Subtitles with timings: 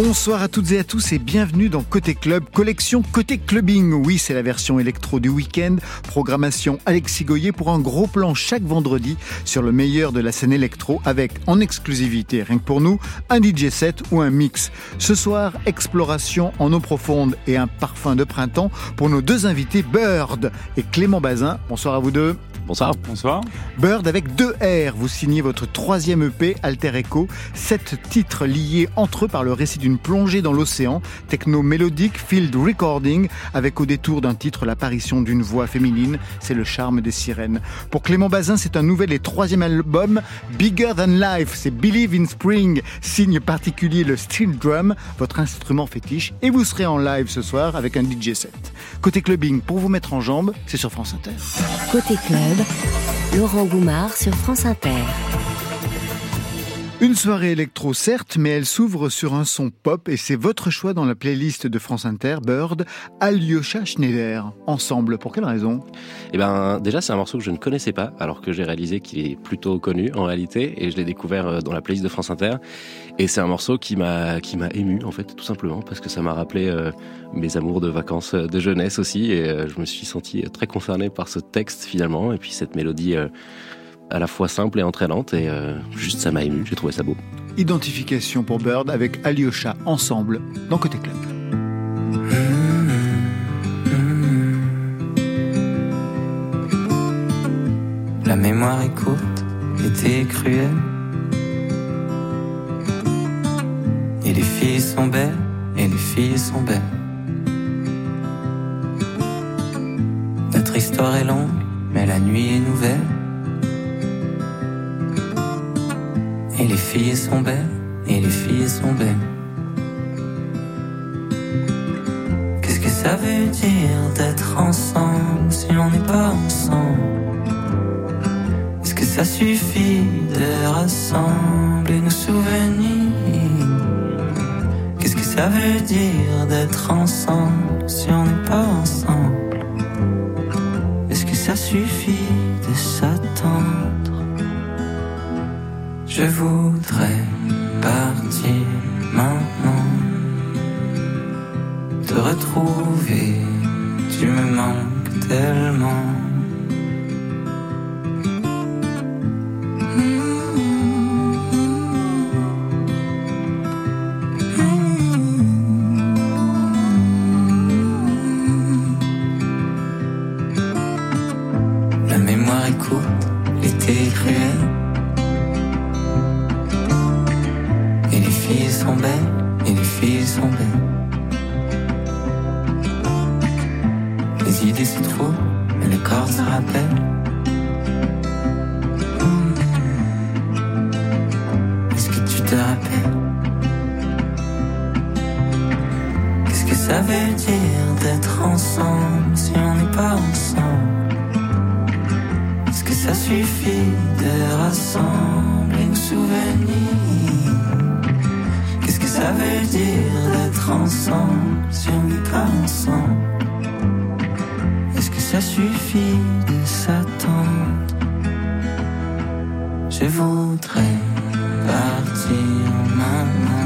[0.00, 3.92] Bonsoir à toutes et à tous et bienvenue dans Côté Club, collection Côté Clubbing.
[3.92, 5.74] Oui, c'est la version électro du week-end.
[6.04, 10.52] Programmation Alexis Goyer pour un gros plan chaque vendredi sur le meilleur de la scène
[10.52, 14.70] électro avec en exclusivité, rien que pour nous, un DJ set ou un mix.
[14.98, 19.82] Ce soir, exploration en eau profonde et un parfum de printemps pour nos deux invités
[19.82, 21.58] Bird et Clément Bazin.
[21.68, 22.36] Bonsoir à vous deux.
[22.68, 22.92] Bonsoir.
[23.08, 23.40] Bonsoir.
[23.78, 24.94] Bird avec deux R.
[24.94, 27.26] Vous signez votre troisième EP, Alter Echo.
[27.54, 31.00] Sept titres liés entre eux par le récit d'une plongée dans l'océan.
[31.28, 36.18] Techno mélodique, field recording, avec au détour d'un titre l'apparition d'une voix féminine.
[36.40, 37.62] C'est le charme des sirènes.
[37.90, 40.20] Pour Clément Bazin, c'est un nouvel et troisième album,
[40.58, 41.52] Bigger Than Life.
[41.54, 42.82] C'est Believe in Spring.
[43.00, 46.34] Signe particulier, le steel drum, votre instrument fétiche.
[46.42, 48.74] Et vous serez en live ce soir avec un DJ set.
[49.00, 51.30] Côté clubbing, pour vous mettre en jambe, c'est sur France Inter.
[51.90, 52.57] Côté club.
[53.36, 54.90] Laurent Goumard sur France Inter.
[57.00, 60.94] Une soirée électro, certes, mais elle s'ouvre sur un son pop et c'est votre choix
[60.94, 62.86] dans la playlist de France Inter, Bird,
[63.20, 64.52] Alyosha Schneider.
[64.66, 65.78] Ensemble, pour quelle raison?
[66.32, 68.98] Eh ben, déjà, c'est un morceau que je ne connaissais pas, alors que j'ai réalisé
[68.98, 72.08] qu'il est plutôt connu en réalité, et je l'ai découvert euh, dans la playlist de
[72.08, 72.56] France Inter.
[73.16, 76.08] Et c'est un morceau qui m'a qui m'a ému en fait, tout simplement, parce que
[76.08, 76.90] ça m'a rappelé euh,
[77.32, 81.10] mes amours de vacances euh, de jeunesse aussi, et je me suis senti très concerné
[81.10, 83.14] par ce texte finalement, et puis cette mélodie.
[84.10, 87.02] À la fois simple et entraînante et euh, juste ça m'a ému, j'ai trouvé ça
[87.02, 87.16] beau.
[87.56, 91.16] Identification pour Bird avec Alyosha ensemble dans Côté Club.
[98.28, 99.44] La mémoire est courte,
[99.82, 100.68] l'été est cruel.
[104.22, 105.34] Et les filles sont belles,
[105.78, 106.82] et les filles sont belles.
[110.52, 111.37] Notre histoire est longue,
[116.88, 117.67] filles sont belles,
[196.98, 201.14] ça veut dire d'être ensemble si on n'est pas ensemble?
[202.68, 204.32] Est-ce que ça suffit de
[204.62, 207.52] rassembler nos souvenirs?
[208.82, 213.16] Qu'est-ce que ça veut dire d'être ensemble si on n'est pas ensemble?
[214.96, 217.86] Est-ce que ça suffit de s'attendre?
[219.88, 220.98] Je voudrais
[221.64, 223.57] partir maintenant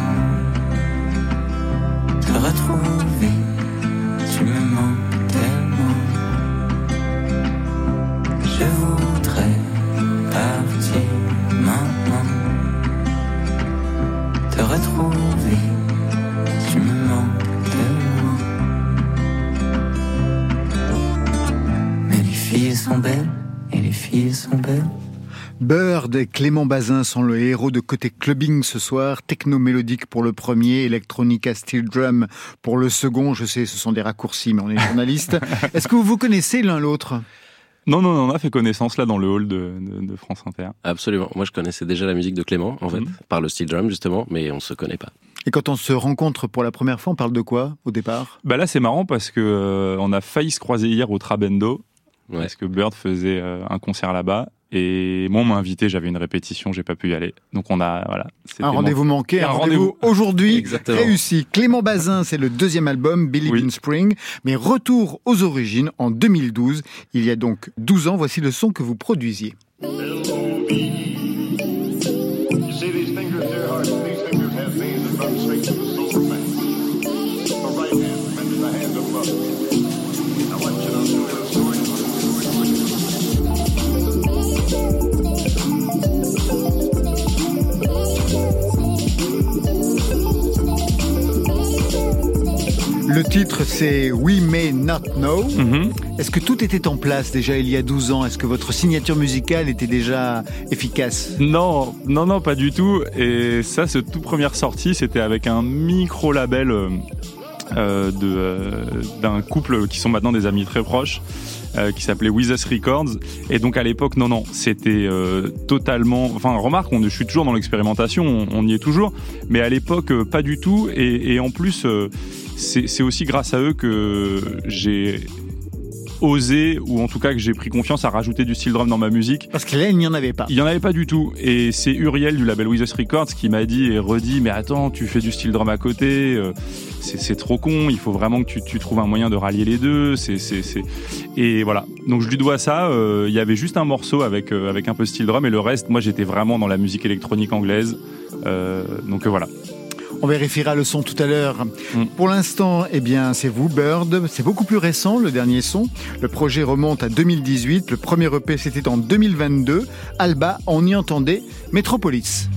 [25.62, 29.22] Bird et Clément Bazin sont le héros de côté clubbing ce soir.
[29.22, 32.26] Techno mélodique pour le premier, Electronica Steel Drum
[32.62, 33.32] pour le second.
[33.32, 35.36] Je sais, ce sont des raccourcis, mais on est journaliste.
[35.72, 37.14] Est-ce que vous vous connaissez l'un l'autre?
[37.86, 40.42] Non, non, non, on a fait connaissance là dans le hall de, de, de France
[40.46, 40.70] Inter.
[40.82, 41.30] Absolument.
[41.36, 43.12] Moi, je connaissais déjà la musique de Clément, en fait, Mhm.
[43.28, 45.10] par le steel drum justement, mais on se connaît pas.
[45.46, 48.40] Et quand on se rencontre pour la première fois, on parle de quoi au départ?
[48.42, 51.82] Bah là, c'est marrant parce que euh, on a failli se croiser hier au Trabendo
[52.28, 52.38] Ouais.
[52.40, 56.16] parce que Bird faisait euh, un concert là-bas Et moi, on m'a invité, j'avais une
[56.16, 57.34] répétition, j'ai pas pu y aller.
[57.52, 58.26] Donc on a, voilà.
[58.60, 61.46] Un rendez-vous manqué, un, rendez-vous aujourd'hui réussi.
[61.52, 64.14] Clément Bazin, c'est le deuxième album, Billy in Spring,
[64.44, 66.82] mais retour aux origines en 2012.
[67.12, 69.54] Il y a donc 12 ans, voici le son que vous produisiez.
[93.22, 95.44] Le titre, c'est We May Not Know.
[95.44, 95.92] Mhm.
[96.18, 98.26] Est-ce que tout était en place déjà il y a 12 ans?
[98.26, 100.42] Est-ce que votre signature musicale était déjà
[100.72, 101.36] efficace?
[101.38, 103.04] Non, non, non, pas du tout.
[103.16, 106.88] Et ça, cette toute première sortie, c'était avec un micro-label euh,
[107.76, 108.84] euh, euh,
[109.22, 111.22] d'un couple qui sont maintenant des amis très proches.
[111.94, 113.16] qui s'appelait With Us Records
[113.48, 115.08] et donc à l'époque non non c'était
[115.66, 119.14] totalement enfin remarque on, je suis toujours dans l'expérimentation on, y est toujours
[119.48, 121.86] mais à l'époque pas du tout et, et en plus
[122.62, 125.20] c'est aussi grâce à eux que j'ai
[126.22, 128.98] osé, ou en tout cas que j'ai pris confiance à rajouter du steel drum dans
[128.98, 129.48] ma musique.
[129.50, 130.46] Parce que là, il n'y en avait pas.
[130.48, 131.32] Il n'y en avait pas du tout.
[131.36, 134.90] Et c'est Uriel du label With Us Records qui m'a dit et redit, mais attends,
[134.90, 136.52] tu fais du steel drum à côté, euh,
[137.00, 139.78] c'est trop con, il faut vraiment que tu, tu, trouves un moyen de rallier les
[139.78, 140.16] deux.
[140.16, 140.38] C'est
[141.36, 141.84] Et voilà.
[142.06, 142.86] Donc je lui dois ça.
[142.86, 145.50] Euh, il y avait juste un morceau avec, euh, avec un peu steel drum et
[145.50, 147.98] le reste, moi j'étais vraiment dans la musique électronique anglaise.
[149.08, 149.48] donc voilà.
[150.22, 151.64] On vérifiera le son tout à l'heure.
[151.94, 152.06] Mm.
[152.16, 154.28] Pour l'instant, eh bien, c'est vous, Bird.
[154.28, 155.88] C'est beaucoup plus récent, le dernier son.
[156.20, 157.90] Le projet remonte à 2018.
[157.90, 159.86] Le premier EP, c'était en 2022.
[160.20, 161.42] Alba, on y entendait
[161.72, 162.48] Metropolis.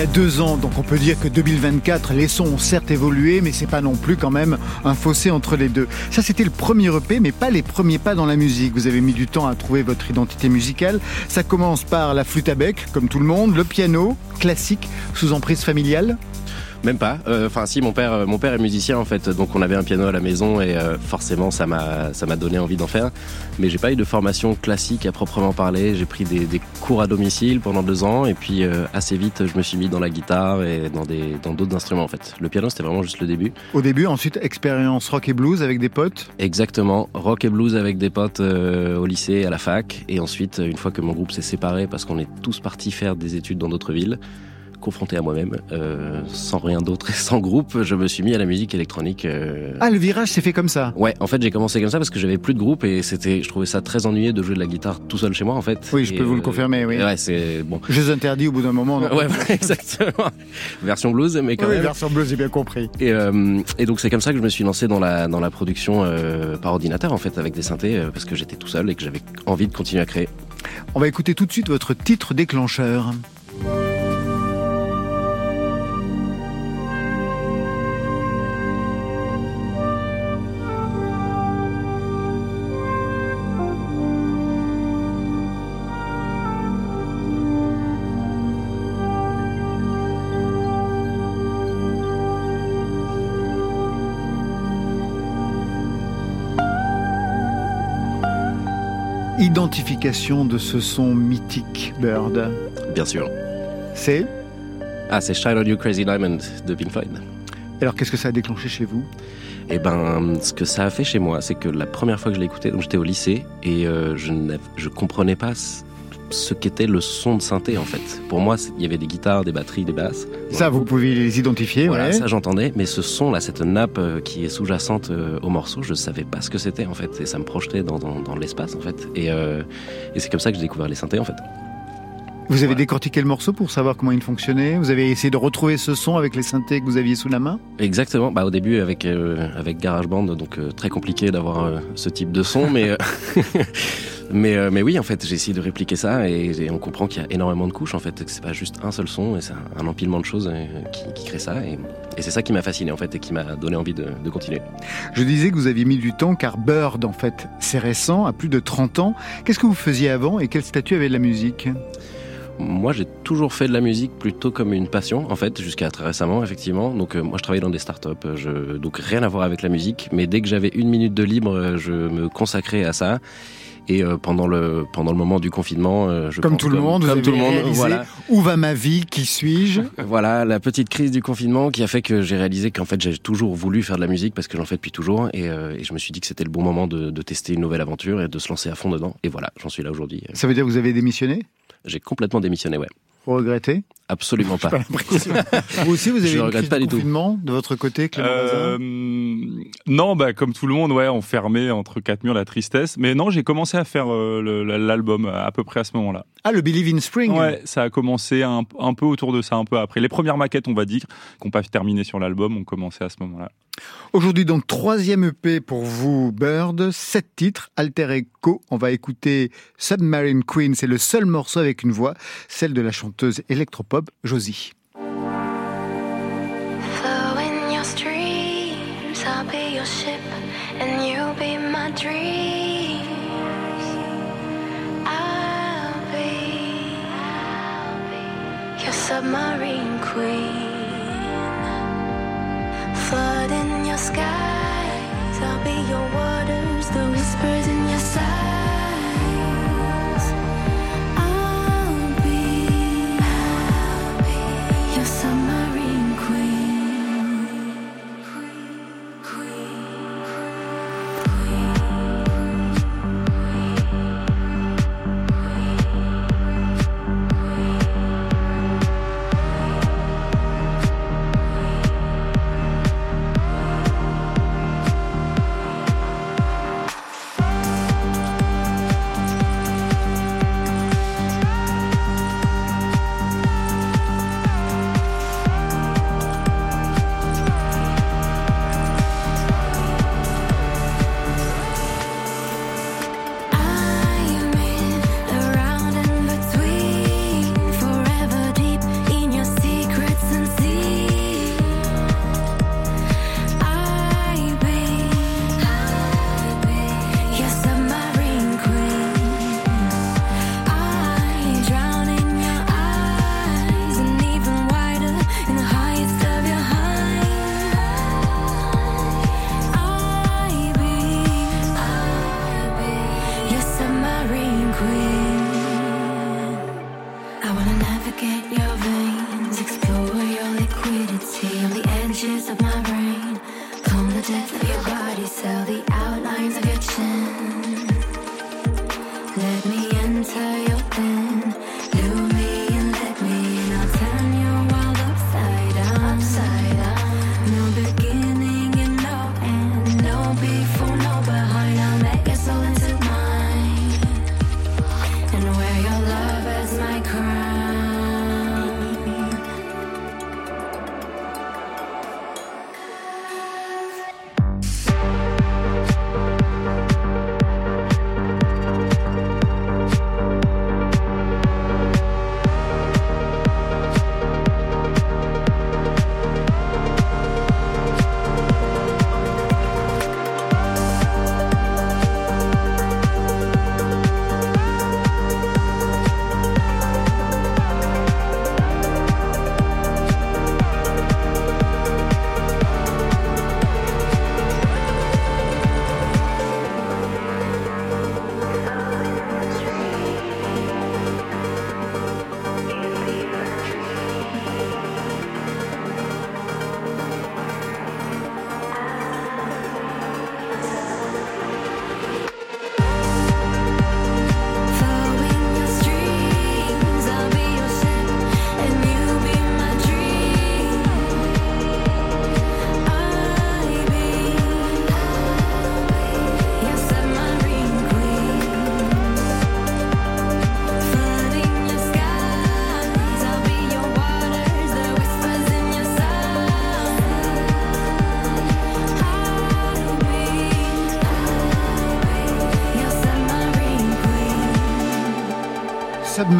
[0.00, 3.42] Y a deux ans, donc on peut dire que 2024, les sons ont certes évolué,
[3.42, 5.88] mais c'est pas non plus quand même un fossé entre les deux.
[6.10, 8.72] Ça, c'était le premier EP, mais pas les premiers pas dans la musique.
[8.72, 11.00] Vous avez mis du temps à trouver votre identité musicale.
[11.28, 15.34] Ça commence par la flûte à bec, comme tout le monde, le piano, classique, sous
[15.34, 16.16] emprise familiale.
[16.82, 17.18] Même pas.
[17.28, 19.82] Euh, enfin, si, mon père, mon père est musicien en fait, donc on avait un
[19.82, 23.10] piano à la maison et euh, forcément ça m'a, ça m'a donné envie d'en faire.
[23.58, 25.94] Mais j'ai pas eu de formation classique à proprement parler.
[25.94, 29.44] J'ai pris des, des, cours à domicile pendant deux ans et puis euh, assez vite
[29.46, 32.34] je me suis mis dans la guitare et dans des, dans d'autres instruments en fait.
[32.40, 33.52] Le piano c'était vraiment juste le début.
[33.74, 36.30] Au début, ensuite expérience rock et blues avec des potes.
[36.38, 40.78] Exactement, rock et blues avec des potes au lycée, à la fac et ensuite une
[40.78, 43.68] fois que mon groupe s'est séparé parce qu'on est tous partis faire des études dans
[43.68, 44.18] d'autres villes
[44.80, 48.38] confronté à moi-même, euh, sans rien d'autre et sans groupe, je me suis mis à
[48.38, 49.24] la musique électronique.
[49.24, 49.74] Euh.
[49.80, 52.10] Ah, le virage s'est fait comme ça Ouais, en fait, j'ai commencé comme ça parce
[52.10, 54.60] que j'avais plus de groupe et c'était, je trouvais ça très ennuyé de jouer de
[54.60, 55.88] la guitare tout seul chez moi, en fait.
[55.92, 56.96] Oui, je peux vous le euh, confirmer, oui.
[56.96, 57.80] Ouais, c'est bon.
[57.88, 59.00] Je interdis au bout d'un moment.
[59.10, 60.30] Ouais, exactement.
[60.82, 61.82] version blues, mais quand oui, même.
[61.82, 62.88] version blues, j'ai bien compris.
[63.00, 63.12] Et,
[63.78, 66.04] et donc c'est comme ça que je me suis lancé dans la dans la production
[66.62, 69.20] par ordinateur, en fait, avec des synthés, parce que j'étais tout seul et que j'avais
[69.46, 70.28] envie de continuer à créer.
[70.94, 73.12] On va écouter tout de suite votre titre déclencheur.
[99.40, 102.50] Identification de ce son mythique, Bird
[102.94, 103.28] Bien sûr.
[103.94, 104.26] C'est
[105.10, 107.08] Ah, c'est Shine on You Crazy Diamond de Pink Floyd.
[107.80, 109.02] Alors, qu'est-ce que ça a déclenché chez vous?
[109.70, 112.34] Eh ben, ce que ça a fait chez moi, c'est que la première fois que
[112.36, 115.54] je l'ai écouté, donc j'étais au lycée et euh, je ne je comprenais pas
[116.30, 118.22] ce qu'était le son de synthé en fait.
[118.28, 120.26] Pour moi, il y avait des guitares, des batteries, des basses.
[120.50, 124.20] Ça, vous pouvez les identifier, voilà, ça j'entendais, mais ce son là, cette nappe euh,
[124.20, 127.26] qui est sous-jacente euh, au morceau, je savais pas ce que c'était en fait, et
[127.26, 129.08] ça me projetait dans, dans, l'espace en fait.
[129.14, 129.62] Et, euh,
[130.14, 131.36] et c'est comme ça que j'ai découvert les synthés en fait.
[132.48, 135.76] Vous avez décortiqué le morceau pour savoir comment il fonctionnait Vous avez essayé de retrouver
[135.76, 137.60] ce son avec les synthés que vous aviez sous la main?
[137.78, 138.32] Exactement.
[138.32, 142.96] Bah, au début avec avec GarageBand, donc très compliqué d'avoir ce type de son, mais
[144.32, 147.22] Mais, euh, mais oui, en fait, j'ai essayé de répliquer ça et, on comprend qu'il
[147.22, 149.40] y a énormément de couches, en fait, que c'est pas juste un seul son, et
[149.40, 150.66] c'est un, empilement de choses euh,
[151.14, 151.56] qui, crée ça.
[151.64, 151.78] Et,
[152.18, 154.60] c'est ça qui m'a fasciné, en fait, et qui m'a donné envie de, de, continuer.
[155.14, 158.32] Je disais que vous aviez mis du temps, car Bird, en fait, c'est récent, à
[158.32, 159.14] plus de 30 ans.
[159.44, 161.68] Qu'est-ce que vous faisiez avant et quel statut avait la musique?
[162.58, 166.04] Moi, j'ai toujours fait de la musique plutôt comme une passion, en fait, jusqu'à très
[166.04, 166.90] récemment, effectivement.
[166.94, 168.76] Donc, euh, moi, je travaillais dans des startups, je...
[168.76, 170.10] donc rien à voir avec la musique.
[170.12, 173.18] Mais dès que j'avais une minute de libre, je me consacrais à ça.
[173.90, 177.04] Et euh, pendant le pendant le moment du confinement, euh, je comme tout le monde,
[177.04, 178.04] comme tout le monde, voilà.
[178.28, 179.80] Où va ma vie Qui suis-je?
[179.98, 183.18] Voilà, la petite crise du confinement qui a fait que j'ai réalisé qu'en fait j'ai
[183.18, 185.82] toujours voulu faire de la musique parce que j'en fais depuis toujours, et, euh, et,
[185.82, 188.22] je me suis dit que c'était le bon moment de, de, tester une nouvelle aventure
[188.22, 189.16] et de se lancer à fond dedans.
[189.24, 190.22] Et voilà, j'en suis là aujourd'hui.
[190.34, 191.42] Ça veut dire que vous avez démissionné?
[191.84, 192.86] J'ai complètement démissionné, ouais.
[193.26, 194.70] Vous regrettez Absolument pas.
[195.84, 198.76] vous aussi, vous avez une crise de confinement de votre côté, Clément euh,
[199.86, 202.96] Non, bah, comme tout le monde, ouais, on fermait entre quatre murs la tristesse.
[202.96, 206.26] Mais non, j'ai commencé à faire euh, l'album à peu près à ce moment-là.
[206.42, 209.54] Ah, le Believe in Spring Ouais, ça a commencé un, un, peu autour de ça,
[209.54, 210.00] un peu après.
[210.00, 211.02] Les premières maquettes, on va dire,
[211.38, 213.52] qu'on pas terminé sur l'album, ont commencé à ce moment-là.
[214.12, 216.90] Aujourd'hui, donc, troisième EP pour vous, Bird.
[216.90, 218.60] Sept titres, Alter Echo.
[218.70, 220.74] On va écouter Submarine Queen.
[220.74, 222.14] C'est le seul morceau avec une voix,
[222.48, 223.09] celle de la chanteuse
[223.48, 224.72] électropop Josie.
[238.92, 240.60] submarine queen
[243.90, 245.36] your skies.
[245.42, 246.29] I'll be your waters,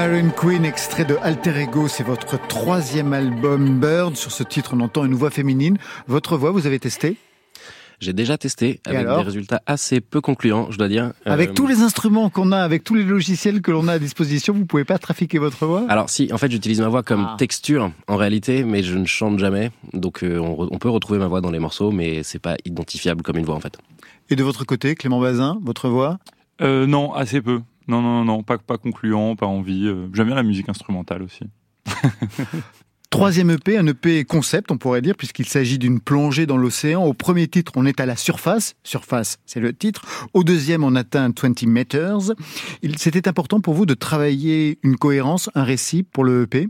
[0.00, 4.16] Submarine Queen, extrait de Alter Ego, c'est votre troisième album Bird.
[4.16, 5.76] Sur ce titre, on entend une voix féminine.
[6.06, 7.18] Votre voix, vous avez testé
[8.00, 11.12] j'ai déjà testé avec des résultats assez peu concluants, je dois dire.
[11.26, 13.98] Avec euh, tous les instruments qu'on a, avec tous les logiciels que l'on a à
[13.98, 15.84] disposition, vous pouvez pas trafiquer votre voix?
[15.90, 17.36] Alors si, en fait, j'utilise ma voix comme ah.
[17.36, 19.70] texture en réalité, mais je ne chante jamais.
[19.92, 23.36] Donc euh, on, peut retrouver ma voix dans les morceaux, mais c'est pas identifiable comme
[23.36, 23.76] une voix en fait.
[24.30, 26.18] Et de votre côté, Clément Bazin, votre voix?
[26.62, 27.60] Euh, Non, assez peu.
[27.90, 29.88] Non, non, non, pas, pas concluant, pas envie.
[29.88, 31.42] Euh, j'aime bien la musique instrumentale aussi.
[33.10, 37.04] Troisième EP, un EP concept, on pourrait dire, puisqu'il s'agit d'une plongée dans l'océan.
[37.04, 38.76] Au premier titre, on est à la surface.
[38.84, 40.28] Surface, c'est le titre.
[40.32, 42.30] Au deuxième, on atteint 20 meters.
[42.96, 46.68] C'était important pour vous de travailler une cohérence, un récit pour le EP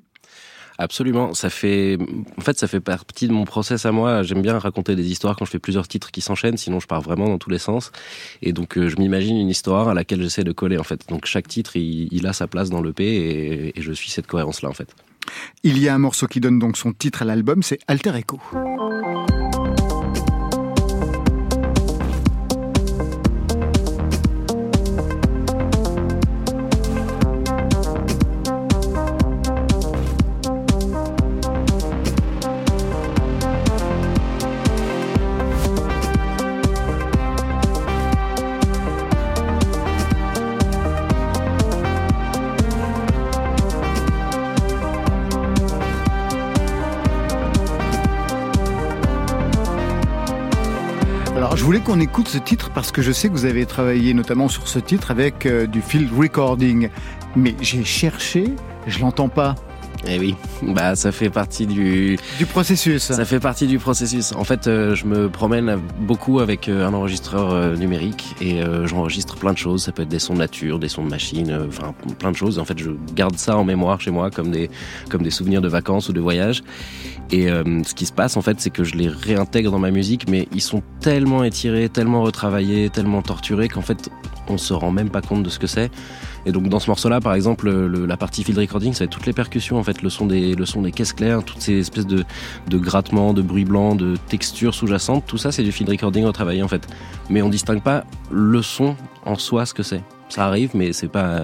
[0.80, 1.34] Absolument.
[1.34, 1.98] Ça fait,
[2.38, 4.22] en fait, ça fait partie de mon process à moi.
[4.22, 7.02] J'aime bien raconter des histoires quand je fais plusieurs titres qui s'enchaînent, sinon je pars
[7.02, 7.92] vraiment dans tous les sens.
[8.40, 11.06] Et donc, euh, je m'imagine une histoire à laquelle j'essaie de coller, en fait.
[11.10, 14.70] Donc, chaque titre, il, a sa place dans l'EP et, et je suis cette cohérence-là,
[14.70, 14.94] en fait.
[15.64, 18.40] Il y a un morceau qui donne donc son titre à l'album, c'est Alter Echo.
[51.90, 54.78] Qu'on écoute ce titre parce que je sais que vous avez travaillé notamment sur ce
[54.78, 56.88] titre avec euh, du field recording.
[57.34, 58.54] Mais j'ai cherché,
[58.86, 59.56] je l'entends pas.
[60.06, 63.02] Eh oui, bah ça fait partie du du processus.
[63.02, 64.32] Ça fait partie du processus.
[64.32, 69.52] En fait, euh, je me promène beaucoup avec euh, un enregistreur numérique et j'enregistre plein
[69.52, 69.84] de choses.
[69.84, 72.58] Ça peut être des sons de nature, des sons de machine, enfin plein de choses.
[72.58, 74.70] En fait, je garde ça en mémoire chez moi comme des
[75.08, 76.62] comme des souvenirs de vacances ou de voyages.
[77.32, 79.90] Et euh, ce qui se passe en fait, c'est que je les réintègre dans ma
[79.90, 84.10] musique, mais ils sont tellement étirés, tellement retravaillés, tellement torturés qu'en fait,
[84.48, 85.90] on se rend même pas compte de ce que c'est.
[86.46, 89.26] Et donc dans ce morceau-là, par exemple, la partie field recording, ça va être toutes
[89.26, 92.06] les percussions, en fait, le son des, le son des caisses claires, toutes ces espèces
[92.06, 92.24] de,
[92.68, 96.62] de grattements, de bruit blanc, de textures sous-jacentes, tout ça, c'est du field recording retravaillé
[96.62, 96.86] en fait.
[97.28, 100.02] Mais on distingue pas le son en soi, ce que c'est.
[100.28, 101.42] Ça arrive, mais c'est pas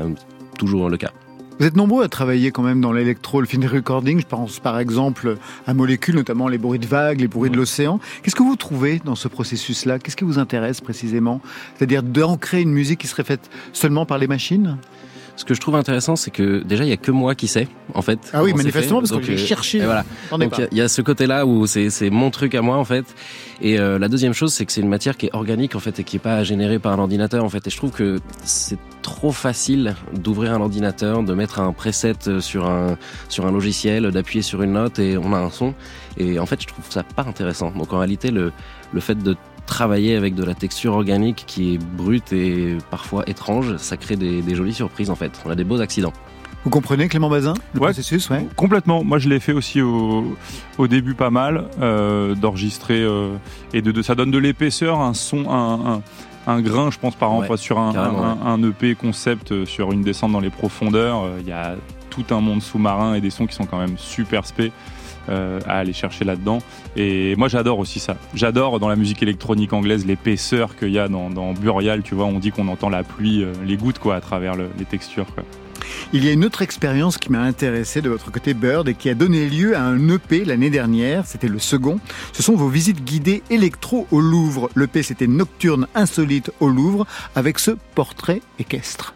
[0.59, 1.13] toujours le cas.
[1.59, 4.21] Vous êtes nombreux à travailler quand même dans l'électro, le film recording.
[4.21, 7.99] Je pense par exemple à molécules, notamment les bruits de vagues, les bruits de l'océan.
[8.23, 9.99] Qu'est-ce que vous trouvez dans ce processus-là?
[9.99, 11.41] Qu'est-ce qui vous intéresse précisément?
[11.75, 14.77] C'est-à-dire d'ancrer une musique qui serait faite seulement par les machines?
[15.37, 17.69] Ce que je trouve intéressant, c'est que déjà, il y a que moi qui sais,
[17.95, 18.19] en fait.
[18.33, 19.81] Ah oui, manifestement, parce que j'ai euh, cherché.
[19.81, 20.05] Voilà.
[20.31, 23.05] Donc, il y, a ce côté-là où c'est mon truc à moi, en fait.
[23.61, 25.99] Et euh, la deuxième chose, c'est que c'est une matière qui est organique, en fait,
[26.01, 27.67] et qui est pas générée par un ordinateur, en fait.
[27.67, 32.67] Et je trouve que c'est trop facile d'ouvrir un ordinateur, de mettre un preset sur
[32.67, 32.97] un,
[33.29, 35.75] sur un logiciel, d'appuyer sur une note et on a un son.
[36.17, 37.71] Et en fait, je trouve ça pas intéressant.
[37.73, 38.53] Donc, en réalité, le,
[38.93, 43.77] le fait de travailler avec de la texture organique qui est brute et parfois étrange,
[43.77, 45.33] ça crée des, jolies surprises en fait.
[45.45, 46.13] On a des beaux accidents.
[46.65, 48.45] Vous comprenez Clément Bazin le processus ouais.
[48.57, 49.05] Complètement.
[49.05, 50.37] Moi, je l'ai fait aussi au,
[50.89, 53.37] début pas mal euh, d'enregistrer euh,
[53.73, 57.79] et de, ça donne de l'épaisseur, un son, un, grain, je pense par exemple sur
[57.79, 61.29] un, un, EP concept euh, sur une descente dans les profondeurs.
[61.41, 61.77] Il y a
[62.11, 64.73] tout un monde sous-marin et des sons qui sont quand même super spé.
[65.29, 66.59] Euh, à aller chercher là-dedans.
[66.97, 68.17] Et moi, j'adore aussi ça.
[68.35, 72.03] J'adore dans la musique électronique anglaise l'épaisseur qu'il y a dans, Burial.
[72.03, 74.85] Tu vois, on dit qu'on entend la pluie, euh, les gouttes quoi, à travers les
[74.85, 75.27] textures.
[75.35, 75.45] Quoi.
[76.13, 79.09] Il y a une autre expérience qui m'a intéressé de votre côté Bird et qui
[79.09, 81.99] a donné lieu à un EP l'année dernière, c'était le second.
[82.33, 84.71] Ce sont vos visites guidées électro au Louvre.
[84.77, 89.15] L'EP c'était Nocturne insolite au Louvre avec ce portrait équestre.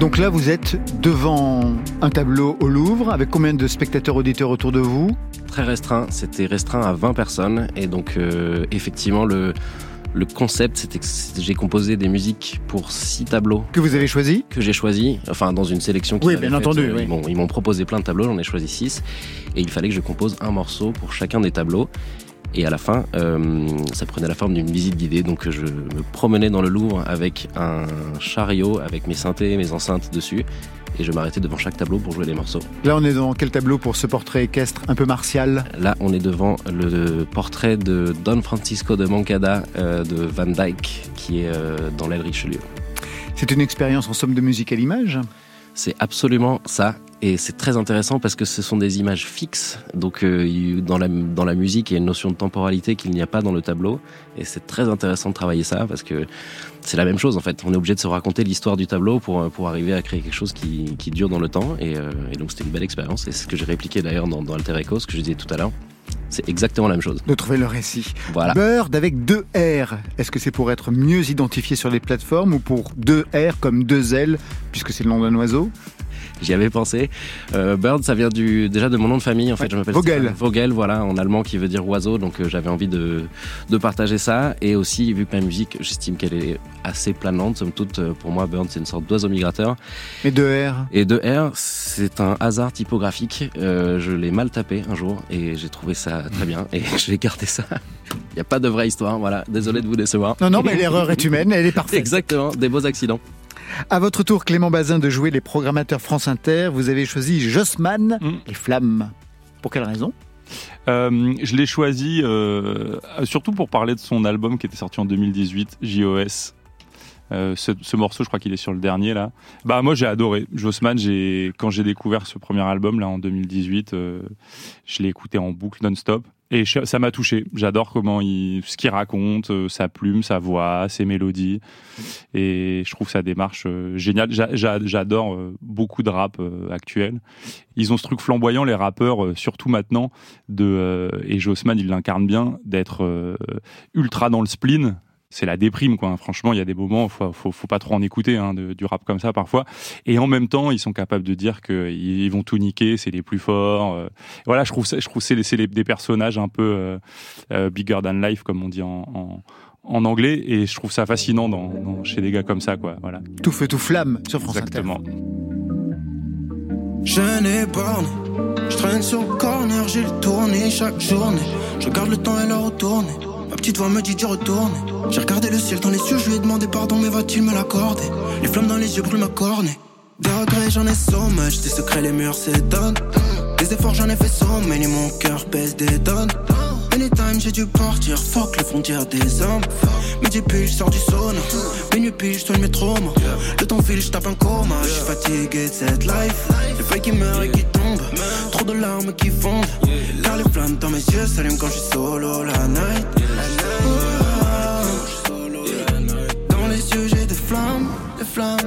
[0.00, 4.72] Donc là, vous êtes devant un tableau au Louvre, avec combien de spectateurs auditeurs autour
[4.72, 5.10] de vous?
[5.46, 7.68] Très restreint, c'était restreint à 20 personnes.
[7.76, 9.52] Et donc, euh, effectivement, le,
[10.14, 11.04] le concept, c'était que
[11.38, 13.62] j'ai composé des musiques pour six tableaux.
[13.72, 14.46] Que vous avez choisi?
[14.48, 16.80] Que j'ai choisi, enfin dans une sélection qui Oui, bien entendu.
[16.80, 19.02] Euh, ils m'ont proposé plein de tableaux, j'en ai choisi six.
[19.54, 21.90] Et il fallait que je compose un morceau pour chacun des tableaux.
[22.54, 25.22] Et à la fin, euh, ça prenait la forme d'une visite guidée.
[25.22, 27.84] Donc je me promenais dans le Louvre avec un
[28.18, 30.44] chariot, avec mes synthés, mes enceintes dessus.
[30.98, 32.60] Et je m'arrêtais devant chaque tableau pour jouer les morceaux.
[32.84, 35.64] Là, on est dans quel tableau pour ce portrait équestre un peu martial?
[35.78, 41.08] Là, on est devant le portrait de Don Francisco de Moncada euh, de Van Dyck,
[41.14, 42.58] qui est euh, dans l'aile Richelieu.
[43.36, 45.18] C'est une expérience en somme de musique à l'image?
[45.74, 46.96] C'est absolument ça.
[47.22, 49.78] Et c'est très intéressant parce que ce sont des images fixes.
[49.92, 53.10] Donc euh, dans, la, dans la musique, il y a une notion de temporalité qu'il
[53.10, 54.00] n'y a pas dans le tableau.
[54.38, 56.26] Et c'est très intéressant de travailler ça parce que
[56.80, 57.62] c'est la même chose en fait.
[57.66, 60.34] On est obligé de se raconter l'histoire du tableau pour, pour arriver à créer quelque
[60.34, 61.76] chose qui, qui dure dans le temps.
[61.78, 63.28] Et, euh, et donc c'était une belle expérience.
[63.28, 65.34] Et c'est ce que j'ai répliqué d'ailleurs dans, dans Alter Echo, ce que je disais
[65.34, 65.72] tout à l'heure.
[66.30, 67.20] C'est exactement la même chose.
[67.26, 68.14] De trouver le récit.
[68.32, 68.54] Voilà.
[68.54, 69.96] Bird avec deux R.
[70.16, 73.84] Est-ce que c'est pour être mieux identifié sur les plateformes ou pour deux R comme
[73.84, 74.38] deux L,
[74.72, 75.70] puisque c'est le nom d'un oiseau?
[76.42, 77.10] J'y avais pensé.
[77.54, 79.52] Euh, Bird, ça vient du, déjà de mon nom de famille.
[79.52, 79.68] En fait, Ouais.
[79.70, 80.32] je m'appelle Vogel.
[80.36, 82.18] Vogel, voilà, en allemand qui veut dire oiseau.
[82.18, 83.24] Donc, euh, j'avais envie de,
[83.68, 84.54] de partager ça.
[84.60, 88.30] Et aussi, vu que ma musique, j'estime qu'elle est assez planante, somme toute, euh, pour
[88.30, 89.76] moi, Bird, c'est une sorte d'oiseau migrateur.
[90.24, 90.86] Mais deux R.
[90.92, 93.50] Et de R, c'est un hasard typographique.
[93.58, 96.66] Euh, je l'ai mal tapé un jour et j'ai trouvé ça très bien.
[96.72, 97.64] Et j'ai gardé ça.
[98.32, 99.44] Il n'y a pas de vraie histoire, voilà.
[99.48, 100.36] Désolé de vous décevoir.
[100.40, 101.98] Non, non, mais l'erreur est humaine, elle est parfaite.
[102.00, 103.20] Exactement, des beaux accidents.
[103.88, 106.70] À votre tour, Clément Bazin, de jouer les programmateurs France Inter.
[106.72, 108.30] Vous avez choisi Jossman, Mm.
[108.46, 109.10] les flammes.
[109.62, 110.12] Pour quelle raison?
[110.88, 115.04] Euh, je l'ai choisi euh, surtout pour parler de son album qui était sorti en
[115.04, 116.54] 2018, JOS.
[117.32, 119.30] Euh, ce, ce morceau, je crois qu'il est sur le dernier là.
[119.64, 120.46] Bah moi j'ai adoré.
[120.52, 124.22] Jossman, j'ai quand j'ai découvert ce premier album là en 2018, euh,
[124.84, 127.44] je l'ai écouté en boucle non-stop et ça m'a touché.
[127.54, 131.60] J'adore comment il, ce qu'il raconte, euh, sa plume, sa voix, ses mélodies
[132.34, 134.32] et je trouve sa démarche euh, géniale.
[134.32, 137.20] J'a- j'a- J'adore euh, beaucoup de rap actuel.
[137.76, 140.10] Ils ont ce truc flamboyant les rappeurs, surtout maintenant
[140.48, 143.36] de et Jossman il l'incarne bien d'être
[143.94, 144.96] ultra dans le spleen
[145.32, 147.94] c'est la déprime quoi franchement il y a des moments faut faut, faut pas trop
[147.94, 149.64] en écouter hein, de- du rap comme ça parfois
[150.04, 152.96] et en même temps ils sont capables de dire que ils, ils vont tout niquer
[152.96, 154.08] c'est les plus forts euh.
[154.46, 156.98] voilà je trouve ça je trouve c'est des personnages un peu euh,
[157.52, 159.42] euh, bigger than life comme on dit en, en
[159.84, 162.96] en anglais et je trouve ça fascinant dans, dans- chez des gars comme ça quoi
[163.00, 164.66] voilà Tout feu, tout flamme sur France Inter.
[164.80, 165.00] exactement
[167.04, 168.08] Je n'ai borné.
[168.68, 171.40] Je traîne sur le corner, j'ai le tourné chaque journée.
[171.80, 173.08] Je regarde le temps et la retourner.
[173.50, 174.76] Ma petite voix me dit d'y retourner.
[175.10, 177.52] J'ai regardé le ciel dans les yeux, je lui ai demandé pardon, mais va-t-il me
[177.52, 178.08] l'accorder?
[178.42, 179.76] Les flammes dans les yeux brûlent ma cornée.
[180.20, 181.60] Des regrets, j'en ai so much.
[181.60, 182.94] Des secrets, les murs s'étonnent.
[183.58, 184.86] Des efforts, j'en ai fait so many.
[184.86, 186.30] Mon cœur pèse des tonnes.
[186.92, 188.18] Anytime, j'ai dû partir.
[188.18, 189.62] Fuck les frontières des hommes.
[190.22, 191.40] Midi pile, sors du sauna.
[191.94, 193.12] Minuit pile, soigne mes traumas.
[193.58, 194.76] Le temps file, je tape un coma.
[194.82, 196.48] Je suis fatigué de cette life.
[196.76, 198.00] Les feuilles qui meurent et qui tombent.
[198.50, 199.66] Trop de larmes qui fondent.
[200.22, 203.06] Car les flammes dans mes yeux s'allument quand je suis solo la night.
[206.48, 208.58] Dans les yeux, j'ai des flammes, des flammes,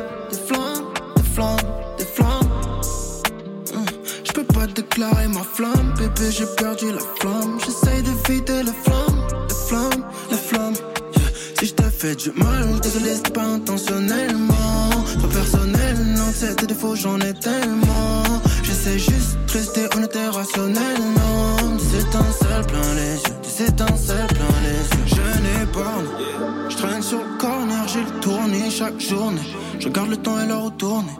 [4.93, 7.58] déclarer ma flamme, bébé, j'ai perdu la flamme.
[7.65, 10.73] J'essaye de vider les flammes, les flammes, les flammes.
[10.73, 11.23] Yeah.
[11.60, 14.89] Si je t'ai fait du mal, désolé, c'est pas intentionnellement.
[15.21, 18.23] Pas personnel, non, c'est des défauts, j'en ai tellement.
[18.63, 21.75] J'essaie juste de rester honnête et rationnel, non.
[21.75, 25.06] Des étincelles plein les yeux, des étincelles plein les yeux.
[25.08, 29.41] Je n'ai pas, je traîne sur le corner, j'ai le tourné chaque journée.
[29.79, 31.12] Je regarde le temps et la retourner.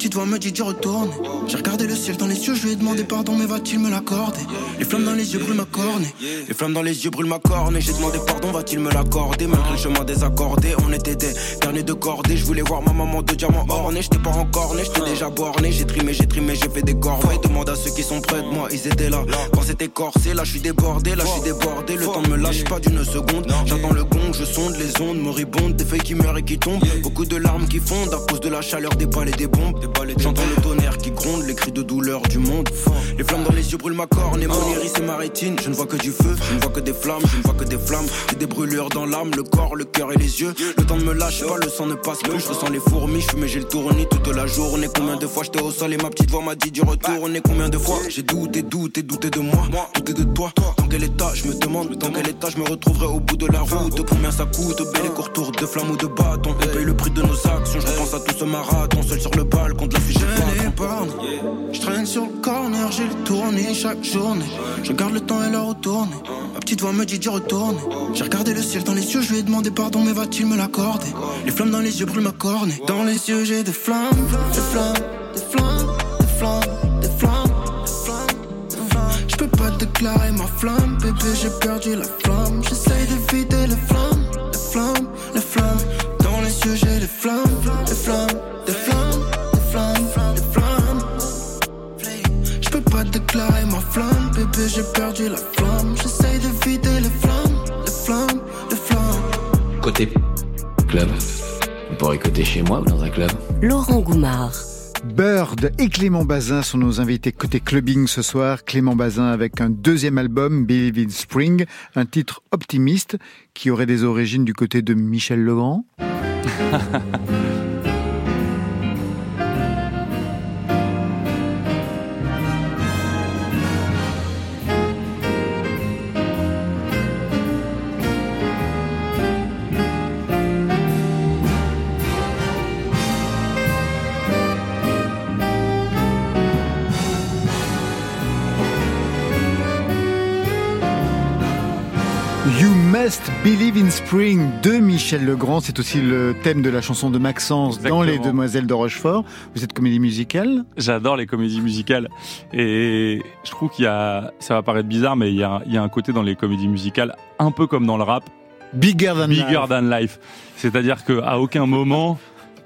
[0.00, 1.12] Ma petite voix me dit d'y retourner.
[1.46, 3.90] J'ai regardé le ciel dans les yeux, je lui ai demandé pardon, mais va-t-il me
[3.90, 4.40] l'accorder?
[4.78, 6.14] Les flammes dans les yeux brûlent ma cornée.
[6.48, 7.82] Les flammes dans les yeux brûlent ma cornée.
[7.82, 9.46] J'ai demandé pardon, va-t-il me l'accorder?
[9.46, 12.38] Malgré le chemin désaccordé, on était des derniers de cordée.
[12.38, 14.00] Je voulais voir ma maman de diamant orné.
[14.00, 15.70] J'étais pas encore né, j'étais déjà borné.
[15.70, 17.36] J'ai trimé, j'ai trimé, j'ai fait des corvées.
[17.42, 19.22] Demande à ceux qui sont près de moi, ils étaient là.
[19.52, 21.96] Quand c'était corsé, là je suis débordé, là je suis débordé.
[21.96, 23.52] Le temps me lâche pas d'une seconde.
[23.66, 25.76] J'entends le gong, je sonde les ondes moribondes.
[25.76, 26.82] Des feuilles qui meurent et qui tombent.
[27.02, 29.78] Beaucoup de larmes qui fondent à cause de la chaleur des balles et des bombes.
[30.16, 32.68] J'entends le tonnerre qui les cris de douleur du monde.
[33.16, 35.56] Les flammes dans les yeux brûlent ma corne et mon iris et ma rétine.
[35.62, 37.54] Je ne vois que du feu, je ne vois que des flammes, je ne vois
[37.54, 38.06] que des flammes.
[38.30, 40.54] J'ai des brûlures dans l'âme, le corps, le cœur et les yeux.
[40.76, 42.40] Le temps ne me lâche pas, le sang ne passe plus.
[42.40, 44.88] Je ressens les fourmis, je et j'ai le tournis toute la journée.
[44.94, 47.40] Combien de fois j'étais au sol et ma petite voix m'a dit du retourner?
[47.40, 50.52] Combien de fois j'ai douté, douté, douté de moi, douté de toi?
[50.78, 53.46] Dans quel état je me demande, dans quel état je me retrouverai au bout de
[53.46, 54.08] la route?
[54.08, 56.54] Combien ça coûte, belle et court tour de flamme ou de bâton.
[56.58, 59.02] On paye le prix de nos actions, je repense à tout ce marathon.
[59.02, 60.20] Seul sur le balcon de la fusée.
[60.58, 61.02] Je n'ai pas,
[61.72, 64.44] je traîne sur le corner, j'ai le tourné chaque journée.
[64.82, 66.14] Je regarde le temps et la retourner.
[66.54, 67.78] Ma petite voix me dit d'y retourner.
[68.14, 70.56] J'ai regardé le ciel dans les yeux, je lui ai demandé pardon, mais va-t-il me
[70.56, 71.12] l'accorder?
[71.44, 72.80] Les flammes dans les yeux brûlent ma cornée.
[72.86, 74.10] Dans les yeux, j'ai des flammes,
[74.52, 74.94] des flammes,
[75.34, 75.86] des flammes,
[76.18, 76.60] des flammes,
[77.00, 78.28] des flammes, des flammes,
[78.68, 79.10] des flammes.
[79.28, 82.62] Je peux pas déclarer ma flamme, bébé, j'ai perdu la flamme.
[82.68, 83.59] J'essaye de vider
[94.44, 95.94] bébé, j'ai perdu la flamme.
[95.96, 99.80] J'essaye de vider les flammes, les flammes, les flammes.
[99.80, 100.08] Côté
[100.88, 101.08] club,
[101.98, 103.30] pour écouter chez moi ou dans un club.
[103.62, 104.54] Laurent Goumard.
[105.04, 108.64] Bird et Clément Bazin sont nos invités côté clubbing ce soir.
[108.64, 113.16] Clément Bazin avec un deuxième album, Believe in Spring, un titre optimiste
[113.54, 115.86] qui aurait des origines du côté de Michel Legrand.
[143.02, 145.60] Must Believe in Spring de Michel Legrand.
[145.60, 148.02] C'est aussi le thème de la chanson de Maxence dans.
[148.02, 149.24] Les Demoiselles de Rochefort.
[149.54, 150.64] Vous êtes comédie musicale?
[150.76, 152.08] J'adore les comédies musicales
[152.52, 155.72] et je trouve qu'il y a, ça va paraître bizarre, mais il y a, il
[155.72, 158.24] y a un côté dans les comédies musicales, un peu comme dans le rap,
[158.74, 159.68] Bigger Than bigger Life.
[159.68, 160.18] than life.
[160.56, 162.18] C'est-à-dire qu'à aucun moment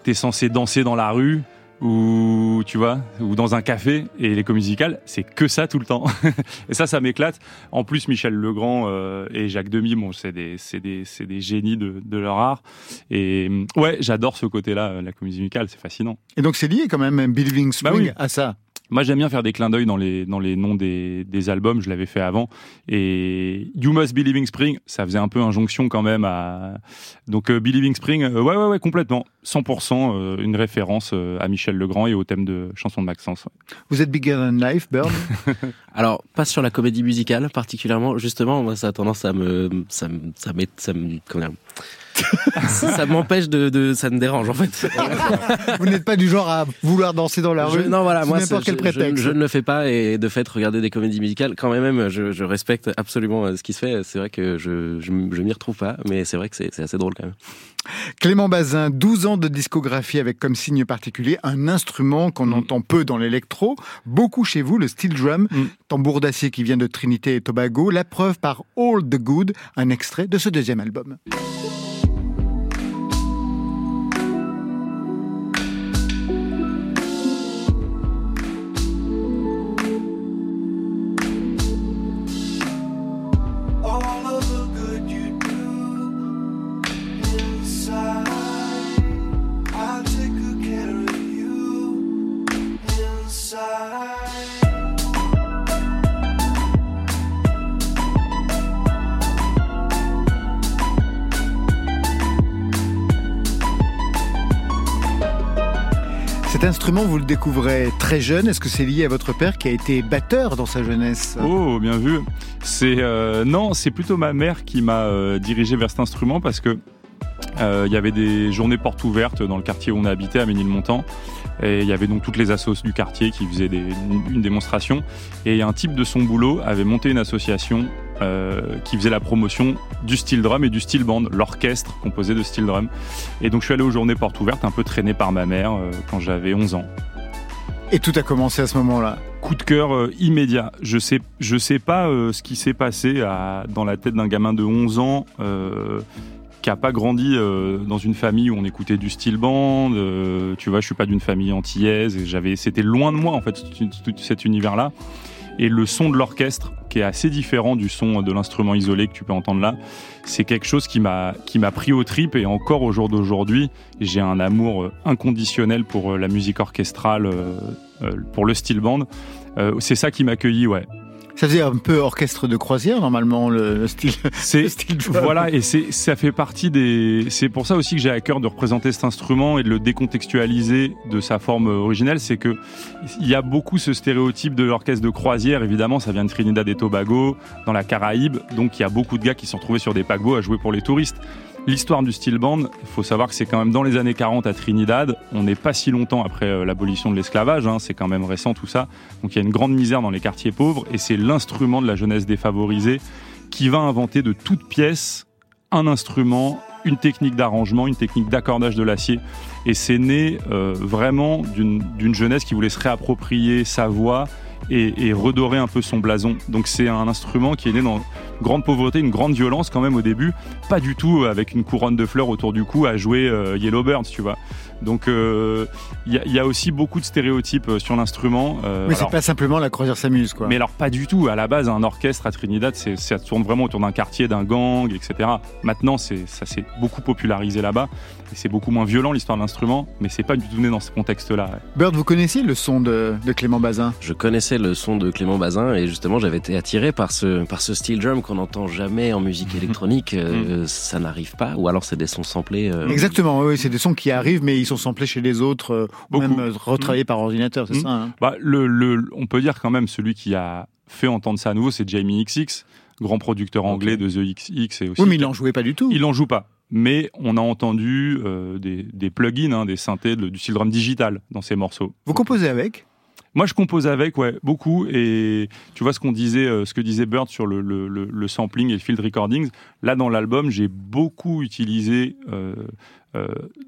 [0.03, 1.43] t'es censé danser dans la rue
[1.81, 5.79] ou tu vois ou dans un café et les comédies musicales c'est que ça tout
[5.79, 6.05] le temps
[6.69, 7.39] et ça ça m'éclate
[7.73, 11.41] en plus Michel Legrand euh, et Jacques Demy bon c'est des c'est des c'est des
[11.41, 12.63] génies de, de leur art
[13.11, 16.87] et ouais j'adore ce côté là la comédie musicale c'est fascinant Et donc c'est lié
[16.89, 17.21] quand même,
[17.73, 18.11] Spring, Bah oui.
[18.17, 18.57] à ça.
[18.91, 21.81] Moi, j'aime bien faire des clins d'œil dans les, dans les noms des, des albums.
[21.81, 22.49] Je l'avais fait avant.
[22.87, 26.75] Et You Must Believing Spring, ça faisait un peu injonction quand même à.
[27.27, 29.25] Donc, euh, Believing Spring, euh, ouais, ouais, ouais, complètement.
[29.45, 33.45] 100% euh, une référence euh, à Michel Legrand et au thème de chanson de Maxence.
[33.45, 33.77] ouais.
[33.91, 35.11] Vous êtes Bigger Than Life, Bird
[35.95, 38.19] Alors, pas sur la comédie musicale particulièrement.
[38.19, 41.57] Justement, moi, ça a tendance à me, ça me, ça m'est, ça me, comment dire,
[42.69, 44.89] ça, m'empêche de, de, ça me dérange en fait.
[45.81, 48.39] Vous n'êtes pas du genre à vouloir danser dans la Je- rue non, voilà, moi,
[48.41, 49.23] n'importe quel je, je- prétexte.
[49.25, 52.33] je ne le fais pas et de fait, regarder des comédies musicales, quand même, je,
[52.33, 54.03] je respecte absolument euh, ce qui se fait.
[54.05, 56.99] C'est vrai que je, je, m'y retrouve pas, mais c'est vrai que c'est c'est assez
[56.99, 57.35] drôle quand même.
[58.21, 62.55] Clément Bazin, 12 ans de discographie avec comme signe particulier un instrument qu'on Mm.
[62.55, 65.65] entend peu dans l'électro, beaucoup chez vous, le steel drum, Mm.
[65.89, 69.91] tambour d'acier qui vient de Trinité et Tobago, la preuve par All the Good, un
[69.91, 71.17] extrait de ce deuxième album.
[106.93, 108.47] Vous le découvrez très jeune.
[108.47, 111.39] Est-ce que c'est lié à votre père qui a été batteur dans sa jeunesse?
[111.43, 112.21] Oh, bien vu.
[112.63, 116.61] C'est euh, non, c'est plutôt ma mère qui m'a euh, dirigé vers cet instrument parce
[116.61, 116.79] que
[117.61, 120.47] euh, il y avait des journées portes ouvertes dans le quartier où on habitait à
[120.47, 121.05] Ménilmontant
[121.63, 123.71] et il y avait donc toutes les assos du quartier qui faisaient
[124.31, 125.03] une démonstration
[125.47, 127.87] et un type de son boulot avait monté une association
[128.23, 129.75] euh, qui faisait la promotion
[130.05, 132.89] du steel drum et du steel band, l'orchestre composé de steel drum.
[133.43, 135.73] Et donc je suis allé aux journées portes ouvertes un peu traîné par ma mère
[135.73, 136.85] euh, quand j'avais 11 ans
[137.93, 139.19] Et tout a commencé à ce moment-là.
[139.41, 140.73] coup de cœur euh, immédiat.
[140.83, 144.53] Je sais, je sais pas ce qui s'est passé à- dans la tête d'un gamin
[144.53, 145.27] de 11 ans
[146.63, 149.91] qui a pas grandi euh, dans une famille où on écoutait du steel band.
[149.93, 153.35] euh, tu vois, je suis pas d'une famille antillaise et j'avais, c'était loin de moi
[153.35, 154.91] en fait tout, tout cet univers-là.
[155.59, 159.13] Et le son de l'orchestre, qui est assez différent du son de l'instrument isolé que
[159.13, 159.77] tu peux entendre là,
[160.25, 163.71] c'est quelque chose qui m'a qui m'a pris au trip et encore au jour d'aujourd'hui,
[164.01, 167.59] j'ai un amour euh, inconditionnel pour euh, la musique orchestrale, euh,
[168.33, 169.01] pour le steel band.
[169.79, 170.85] C'est ça qui m'accueillit, ouais.
[171.37, 174.13] Ça faisait un peu orchestre de croisière, normalement, le, le style.
[174.33, 175.23] C'est Le steel drum.
[175.23, 178.41] voilà et c'est ça fait partie des c'est pour ça aussi que j'ai à cœur
[178.41, 182.57] de représenter cet instrument et de le décontextualiser de sa forme originelle, c'est que
[183.21, 186.69] il y a beaucoup ce stéréotype de l'orchestre de croisière évidemment, ça vient de Trinidad
[186.69, 189.59] et Tobago dans la Caraïbe, donc il y a beaucoup de gars qui se sont
[189.59, 191.17] retrouvés sur des paquebots à jouer pour les touristes.
[191.67, 194.47] L'histoire du steel band, il faut savoir que c'est quand même dans les années 40
[194.47, 195.17] à Trinidad.
[195.33, 198.53] On n'est pas si longtemps après euh, l'abolition de l'esclavage, hein, c'est quand même récent
[198.53, 198.87] tout ça.
[199.23, 201.87] Donc il y a une grande misère dans les quartiers pauvres et c'est l'instrument de
[201.87, 203.01] la jeunesse défavorisée
[203.51, 205.27] qui va inventer de toutes pièces
[205.71, 209.19] un instrument, une technique d'arrangement, une technique d'accordage de l'acier.
[209.65, 214.27] Et c'est né euh, vraiment d'une d'une jeunesse qui voulait se réapproprier sa voix
[214.71, 216.37] et, et redorer un peu son blason.
[216.49, 218.01] Donc c'est un instrument qui est né dans
[218.43, 220.33] grande pauvreté, une grande violence quand même au début,
[220.69, 224.23] pas du tout avec une couronne de fleurs autour du cou à jouer Yellowbirds, tu
[224.23, 224.37] vois.
[224.83, 225.67] Donc il
[226.07, 228.59] y, a aussi beaucoup de stéréotypes sur l'instrument.
[228.89, 230.49] mais c'est pas simplement la croisière s'amuse, quoi.
[230.49, 231.29] Mais alors pas du tout.
[231.29, 234.45] À la base, un orchestre à Trinidad, c'est, ça tourne vraiment autour d'un quartier, d'un
[234.45, 235.29] gang, etc.
[235.63, 237.89] Maintenant, ça s'est beaucoup popularisé là-bas.
[238.35, 240.81] Et c'est beaucoup moins violent l'histoire de l'instrument, mais c'est pas du tout né dans
[240.81, 241.61] ce contexte-là.
[241.77, 243.95] Bird, vous connaissiez le son de, Clément Bazin?
[244.01, 247.61] Je connaissais le son de Clément Bazin et justement j'avais été attiré par ce, par
[247.61, 250.15] ce steel drum qu'on n'entend jamais en musique électronique.
[250.15, 250.67] Euh, mm.
[250.67, 252.73] ça n'arrive pas, ou alors c'est des sons samplés.
[252.73, 252.89] Euh.
[252.89, 255.87] Exactement, oui, c'est des sons qui arrivent, mais ils sont samplés chez les autres, euh,
[256.11, 257.07] ou même retravaillés mm.
[257.07, 257.83] par ordinateur, c'est mm.
[257.83, 258.11] ça hein?
[258.21, 261.55] Bah, le, le, On peut dire quand même celui qui a fait entendre ça à
[261.55, 262.65] nouveau, c'est Jamie XX,
[263.01, 264.83] grand producteur anglais de The XX.
[264.83, 265.89] Et aussi, oui, mais il n'en jouait pas du tout.
[265.93, 266.49] Il n'en joue pas.
[266.71, 271.43] Mais on a entendu euh, des, plugins, hein, des synthés, du style drum digital dans
[271.43, 271.95] ces morceaux.
[272.07, 272.87] Vous composez avec?
[273.35, 274.87] Moi, je compose avec, ouais, beaucoup.
[274.87, 278.75] Et tu vois ce qu'on disait, euh, ce que disait Bird sur le, sampling et
[278.75, 279.51] le field recordings.
[279.83, 282.55] Là, dans l'album, j'ai beaucoup utilisé euh,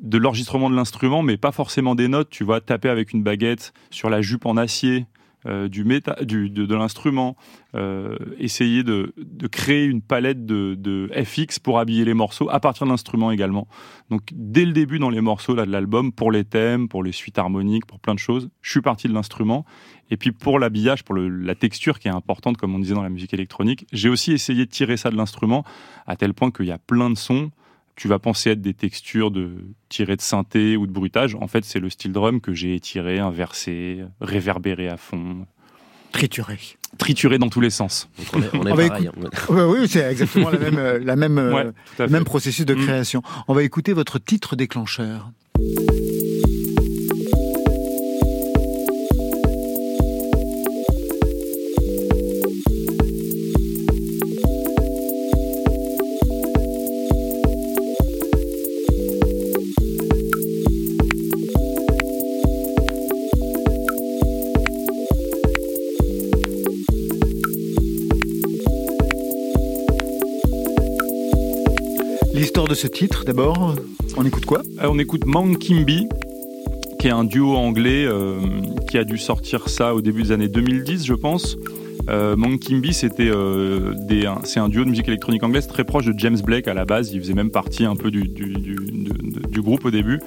[0.01, 2.31] de l'enregistrement de l'instrument, mais pas forcément des notes.
[2.31, 5.07] Tu vois, taper avec une baguette sur la jupe en acier,
[5.69, 7.37] du, méta, du de, l'instrument,
[7.75, 12.61] euh, essayer de, de, créer une palette de, de, FX pour habiller les morceaux à
[12.61, 13.69] partir de l'instrument également.
[14.11, 17.13] Donc dès le début dans les morceaux là, de l'album, pour les thèmes, pour les
[17.13, 19.65] suites harmoniques, pour plein de choses, je suis parti de l'instrument.
[20.11, 23.03] Et puis pour l'habillage, pour le, la texture qui est importante, comme on disait dans
[23.03, 25.65] la musique électronique, j'ai aussi essayé de tirer ça de l'instrument
[26.07, 27.51] à tel point qu'il y a plein de sons
[27.97, 29.51] tu vas penser être des textures de
[29.89, 31.35] tirées de synthé ou de bruitage.
[31.35, 35.47] En fait, c'est le style drum que j'ai étiré, inversé, réverbéré à fond.
[36.13, 36.59] Trituré.
[36.99, 38.09] Trituré dans tous les sens.
[38.33, 39.09] on est, on est pareil.
[39.09, 39.67] Hein.
[39.69, 42.83] oui, c'est exactement la même, euh, la même, euh, le même processus de mm.
[42.85, 43.23] création.
[43.49, 45.31] On va écouter votre titre déclencheur.
[72.69, 73.75] De ce titre d'abord
[74.17, 74.63] On écoute quoi?
[74.83, 75.23] Euh, On écoute
[75.61, 76.09] Kimby
[76.99, 78.41] qui est un duo anglais euh,
[78.89, 81.57] qui a dû sortir ça au début des années 2010, je pense.
[82.09, 83.93] Euh, Kimby, c'était euh,
[84.45, 87.13] c'est un duo de musique électronique anglaise très proche de James Blake à la base.
[87.13, 89.06] Il faisait même partie un peu du, du,
[89.57, 90.21] du groupe au début.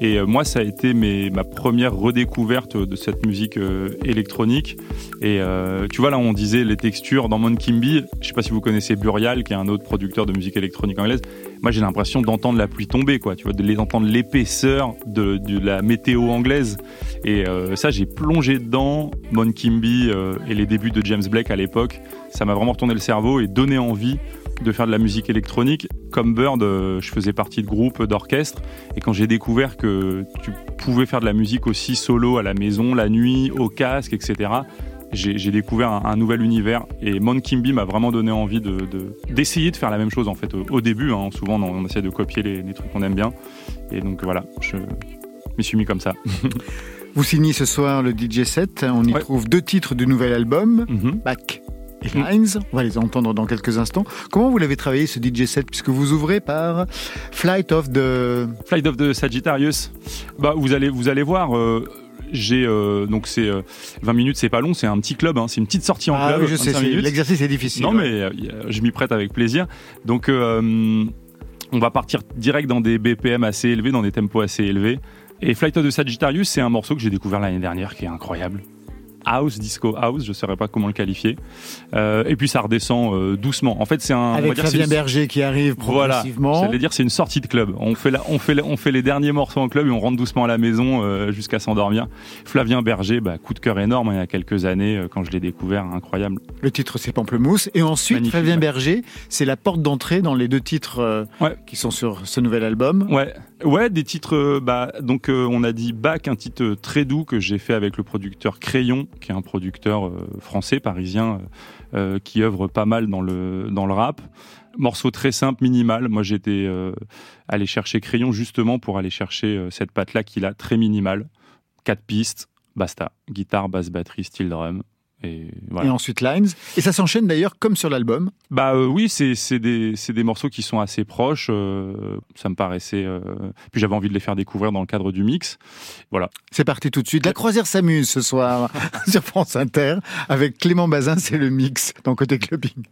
[0.00, 4.78] Et euh, moi, ça a été ma première redécouverte de cette musique euh, électronique.
[5.20, 8.04] Et euh, tu vois, là, on disait les textures dans Mon Kimby.
[8.22, 10.98] Je sais pas si vous connaissez Burial, qui est un autre producteur de musique électronique
[10.98, 11.20] anglaise.
[11.62, 13.36] Moi, j'ai l'impression d'entendre la pluie tomber, quoi.
[13.36, 16.78] Tu vois, de les entendre l'épaisseur de, la météo anglaise.
[17.24, 19.10] Et ça, j'ai plongé dedans.
[19.30, 20.10] Mon Kimby
[20.48, 23.46] et les débuts de James Blake à l'époque, ça m'a vraiment retourné le cerveau et
[23.46, 24.16] donné envie
[24.64, 25.86] de faire de la musique électronique.
[26.10, 28.62] Comme Bird, euh, je faisais partie de groupes d'orchestre
[28.96, 32.54] et quand j'ai découvert que tu pouvais faire de la musique aussi solo à la
[32.54, 34.50] maison, la nuit, au casque, etc.,
[35.12, 38.60] j'ai découvert un, nouvel univers et Mon Kimby m'a vraiment donné envie
[39.28, 41.12] d'essayer de, faire la même chose en fait au, début.
[41.12, 41.30] Hein.
[41.32, 43.32] souvent on, essaie de copier les, trucs qu'on aime bien
[43.90, 44.76] et donc voilà, je
[45.58, 46.14] m'y suis mis comme ça.
[47.16, 48.86] Vous signez ce soir le DJ set.
[48.88, 51.22] On y trouve deux titres du nouvel album, mm-hmm.
[51.22, 51.60] Back
[52.14, 52.58] Lines.
[52.72, 54.04] On va les entendre dans quelques instants.
[54.30, 56.86] Comment vous l'avez travaillé ce DJ set puisque vous ouvrez par
[57.30, 59.92] Flight of the Flight of the Sagittarius.
[60.38, 61.56] Bah vous allez vous allez voir.
[61.56, 61.84] Euh,
[62.32, 65.46] j'ai euh, donc c'est 20 euh, minutes, c'est pas long, c'est un petit club, hein,
[65.48, 66.42] c'est une petite sortie en ah, club.
[66.42, 67.82] Oui, je sais, l'exercice est difficile.
[67.82, 68.30] Non, mais
[68.68, 69.66] je m'y prête avec plaisir.
[70.04, 70.30] Donc
[71.72, 74.98] on va partir direct dans des BPM assez élevés, dans des tempos assez élevés.
[75.42, 78.08] Et Flight of the Sagittarius, c'est un morceau que j'ai découvert l'année dernière, qui est
[78.08, 78.62] incroyable
[79.24, 81.36] house, disco house, je ne saurais pas comment le qualifier.
[81.94, 83.80] Euh, et puis ça redescend euh, doucement.
[83.80, 84.34] En fait, c'est un.
[84.34, 86.52] Avec Flavien Berger qui arrive progressivement.
[86.52, 87.74] Voilà, j'allais dire c'est une sortie de club.
[87.78, 90.16] On fait, la, on fait, on fait les derniers morceaux en club et on rentre
[90.16, 92.08] doucement à la maison euh, jusqu'à s'endormir.
[92.44, 95.30] Flavien Berger, bah, coup de cœur énorme hein, il y a quelques années quand je
[95.30, 96.40] l'ai découvert, incroyable.
[96.60, 100.60] Le titre c'est Pamplemousse et ensuite Flavien Berger, c'est la porte d'entrée dans les deux
[100.60, 101.26] titres
[101.66, 103.06] qui sont sur ce nouvel album.
[103.10, 104.60] Ouais, ouais, des titres.
[104.60, 108.02] bah donc on a dit Bac, un titre très doux que j'ai fait avec le
[108.02, 111.38] producteur Crayon qui est un producteur euh, français, parisien, euh,
[111.94, 114.20] euh, qui œuvre pas mal dans le, dans le rap.
[114.78, 116.08] Morceau très simple, minimal.
[116.08, 116.68] Moi, j'étais
[117.48, 121.28] allé chercher Crayon justement pour aller chercher cette patte-là qu'il a très minimale.
[121.82, 123.10] Quatre pistes, basta.
[123.28, 124.84] Guitare, basse, batterie, style drum.
[125.22, 126.48] Et, ensuite Lines.
[126.76, 128.30] Et ça s'enchaîne d'ailleurs comme sur l'album.
[128.50, 131.48] Bah euh, oui, c'est des, des, morceaux qui sont assez proches.
[131.50, 133.04] Euh, ça me paraissait.
[133.04, 133.20] Euh,
[133.70, 135.58] puis j'avais envie de les faire découvrir dans le cadre du mix.
[136.10, 136.30] Voilà.
[136.50, 137.26] C'est parti tout de suite.
[137.26, 138.70] La croisière s'amuse ce soir
[139.08, 139.96] sur France Inter
[140.28, 141.16] avec Clément Bazin.
[141.16, 142.84] C'est le mix dans Côté Clubbing.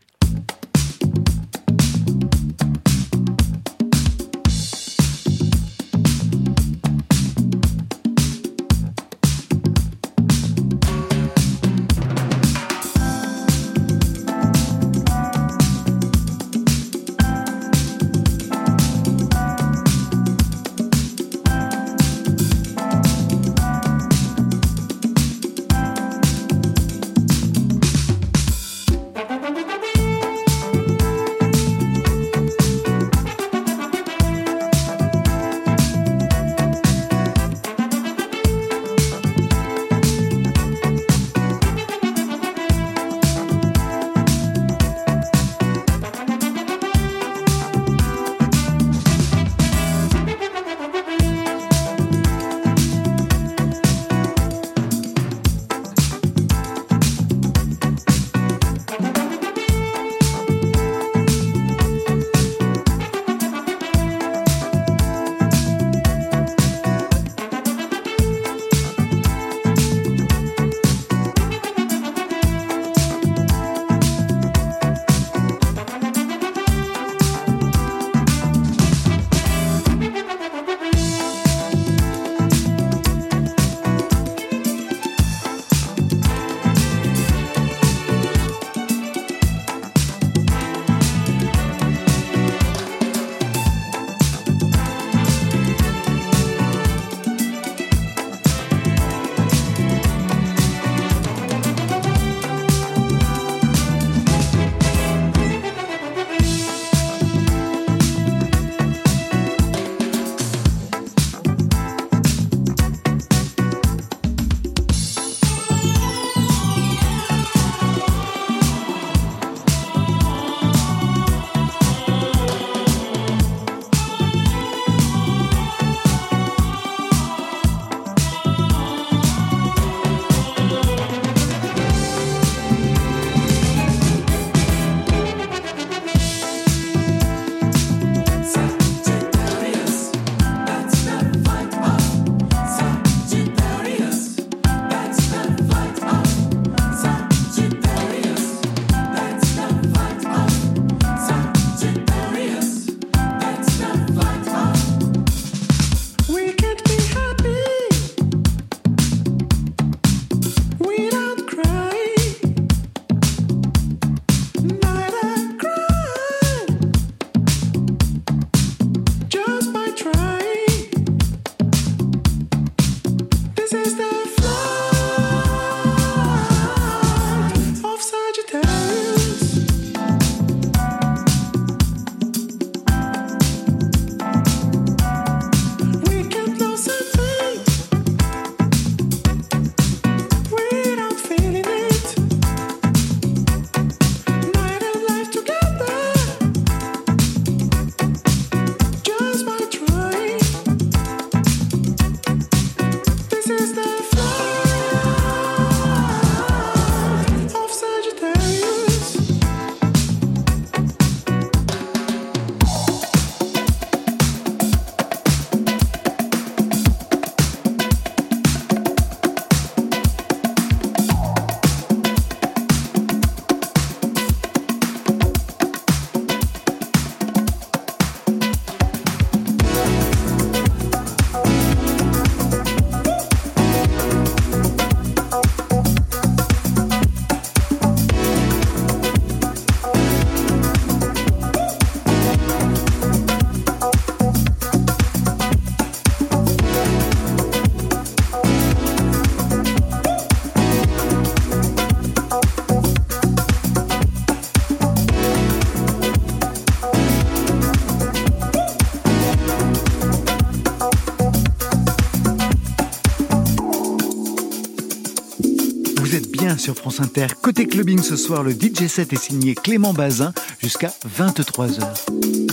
[266.17, 267.27] Bien sur France Inter.
[267.43, 272.48] Côté clubbing ce soir, le DJ set est signé Clément Bazin jusqu'à 23h.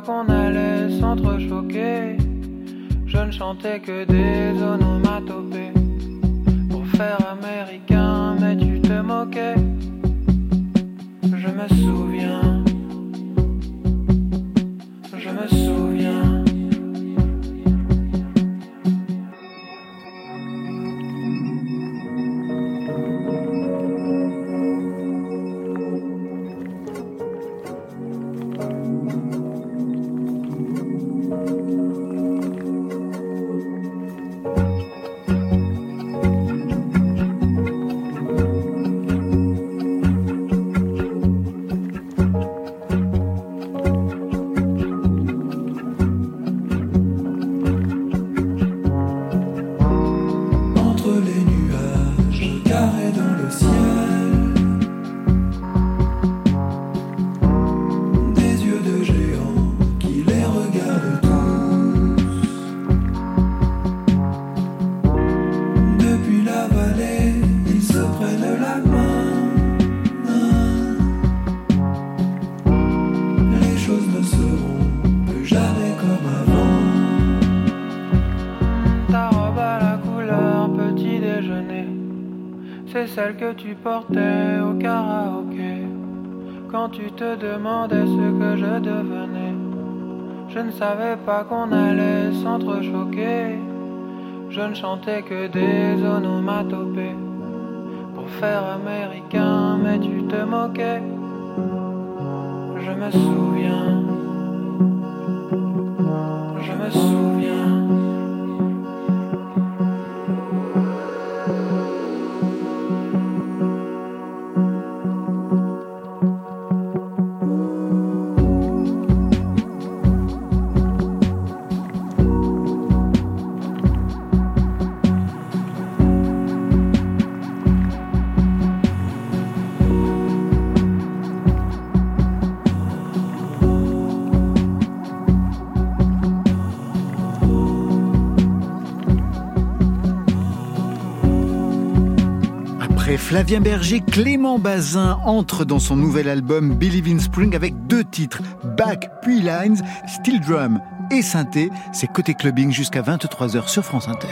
[0.00, 2.16] Qu'on allait s'entrechoquer.
[3.06, 4.43] Je ne chantais que des
[83.56, 85.86] tu portais au karaoké
[86.70, 89.54] quand tu te demandais ce que je devenais.
[90.48, 93.58] Je ne savais pas qu'on allait s'entrechoquer.
[94.50, 97.16] Je ne chantais que des onomatopées
[98.14, 101.02] pour faire américain, mais tu te moquais.
[102.84, 104.02] Je me souviens,
[143.34, 148.40] Flavien Berger, Clément Bazin entre dans son nouvel album Believe in Spring avec deux titres,
[148.76, 150.80] Back puis Lines, Steel Drum
[151.10, 151.68] et Synthé.
[151.92, 154.28] C'est côté clubbing jusqu'à 23h sur France Inter.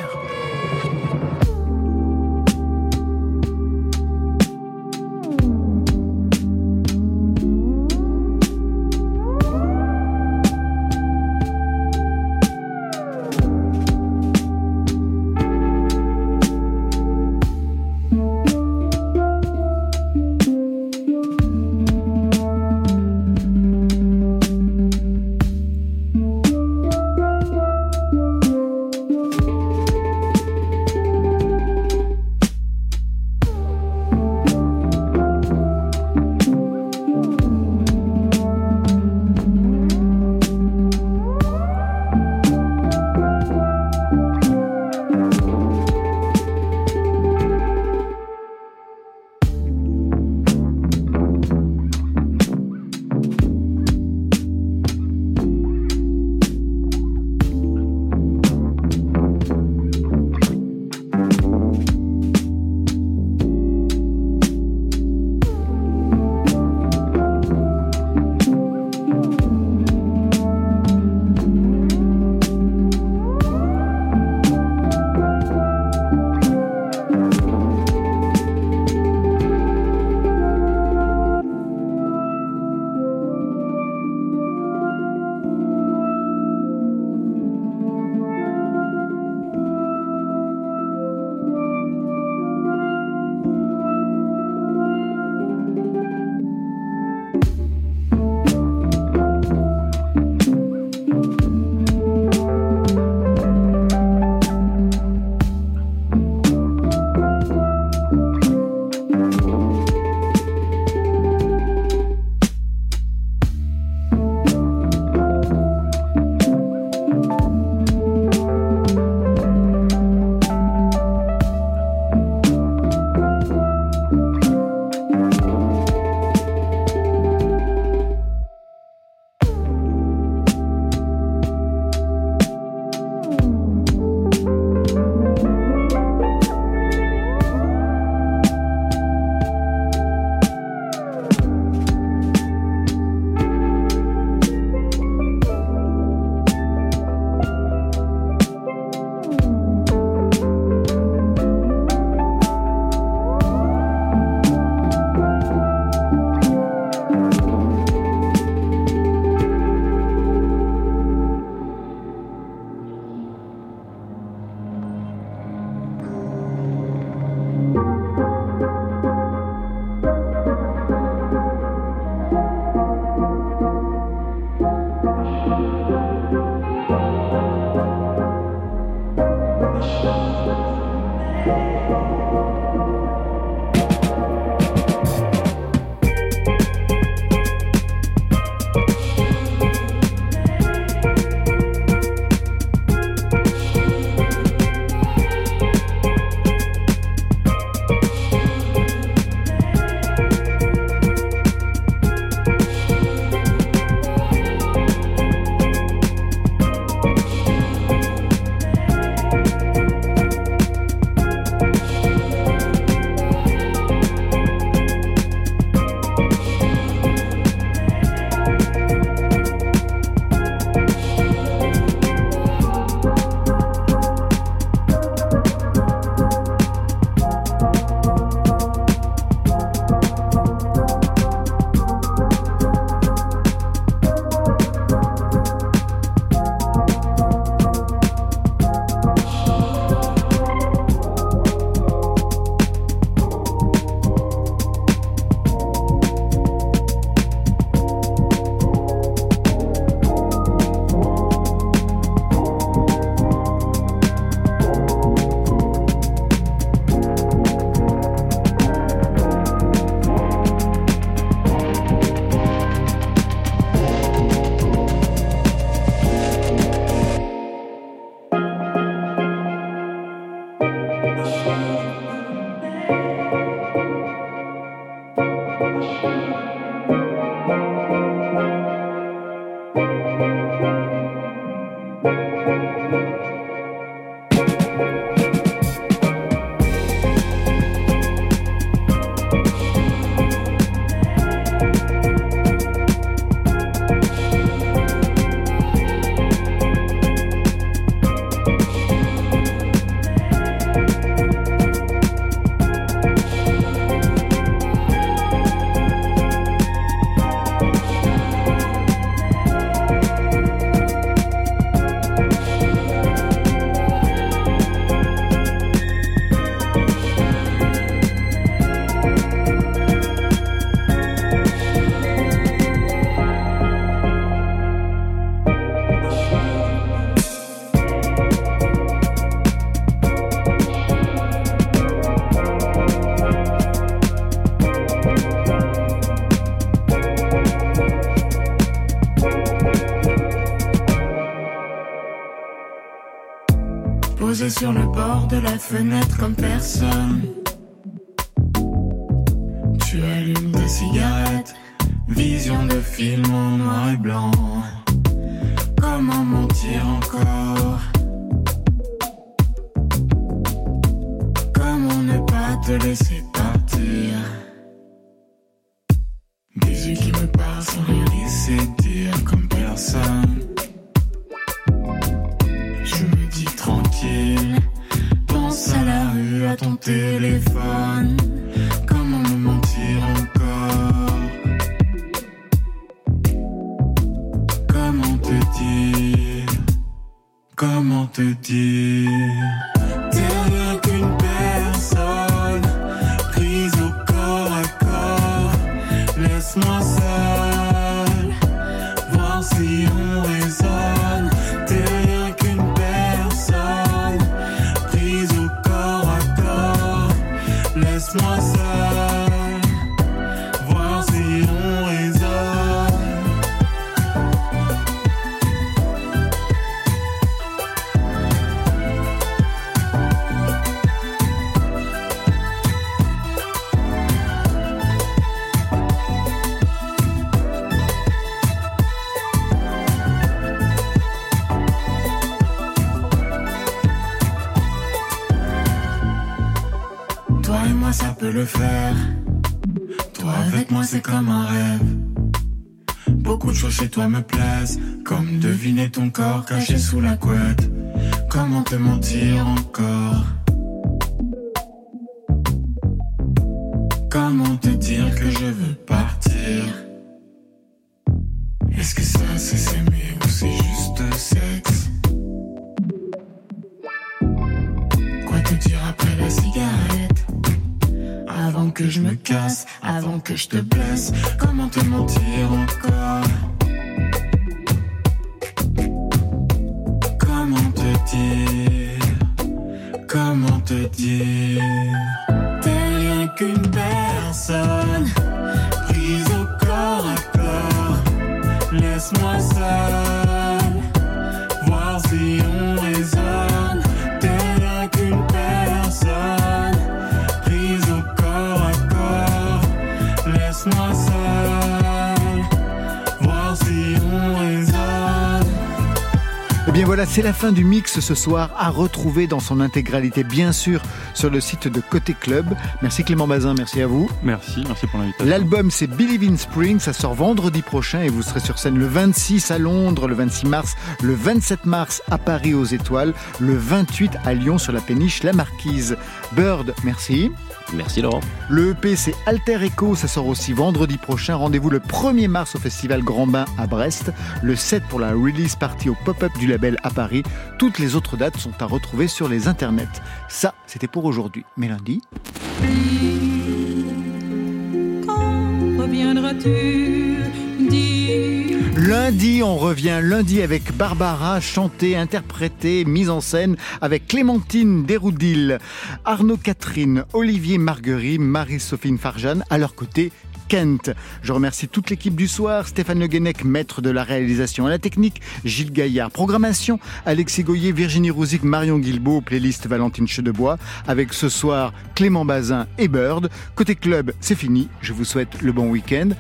[438.32, 438.94] Le faire.
[440.14, 441.82] Toi avec moi c'est comme un rêve.
[443.08, 447.70] Beaucoup de choses chez toi me plaisent, comme deviner ton corps caché sous la couette.
[448.30, 450.24] Comment te mentir encore?
[454.10, 455.41] Comment te dire que je
[470.22, 471.12] que je te blesse.
[471.38, 473.01] Comment te mentir encore?
[507.12, 510.80] C'est la fin du mix ce soir à retrouver dans son intégralité, bien sûr,
[511.12, 512.46] sur le site de Côté Club.
[512.80, 514.08] Merci Clément Bazin, merci à vous.
[514.22, 515.26] Merci, merci pour l'invitation.
[515.26, 518.86] L'album c'est Believe in Spring, ça sort vendredi prochain et vous serez sur scène le
[518.86, 524.12] 26 à Londres, le 26 mars, le 27 mars à Paris aux Étoiles, le 28
[524.24, 525.98] à Lyon sur la péniche La Marquise.
[526.32, 527.30] Bird, merci.
[527.74, 528.20] Merci Laurent.
[528.48, 531.36] Le EP c'est Alter Echo, ça sort aussi vendredi prochain.
[531.36, 535.56] Rendez-vous le 1er mars au festival Grand Bain à Brest, le 7 pour la release
[535.56, 537.22] party au pop-up du label à Paris.
[537.58, 539.86] Toutes les autres dates sont à retrouver sur les internets.
[540.28, 541.44] Ça, c'était pour aujourd'hui.
[541.56, 542.02] Mais lundi?
[545.06, 547.11] Quand reviendras-tu?
[548.92, 555.58] Lundi, on revient lundi avec Barbara, chantée, interprétée, mise en scène avec Clémentine Déroudil,
[556.04, 560.12] Arnaud Catherine, Olivier Marguerite, Marie-Sophine Farjane, à leur côté
[560.48, 560.90] Kent.
[561.22, 564.78] Je remercie toute l'équipe du soir, Stéphane Le Guenec, maître de la réalisation à la
[564.78, 571.30] technique, Gilles Gaillard, programmation, Alexis Goyer, Virginie Rouzic, Marion Guilbault, playlist Valentine Chedebois, avec ce
[571.30, 573.30] soir Clément Bazin et Bird.
[573.54, 574.68] Côté club, c'est fini.
[574.82, 576.10] Je vous souhaite le bon week-end.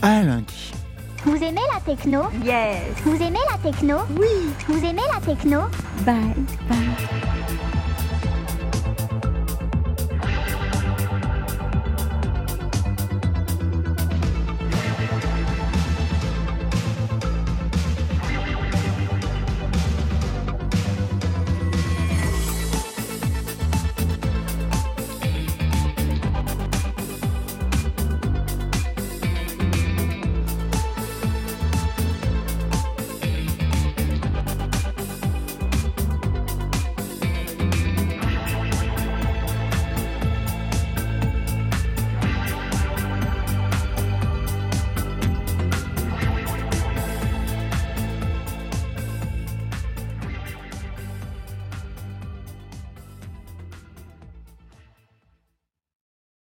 [0.00, 0.72] À lundi.
[1.24, 2.78] Vous aimez la techno Yes.
[3.04, 4.52] Vous aimez la techno Oui.
[4.68, 5.60] Vous aimez la techno
[6.04, 6.34] Bye,
[6.68, 7.79] bye.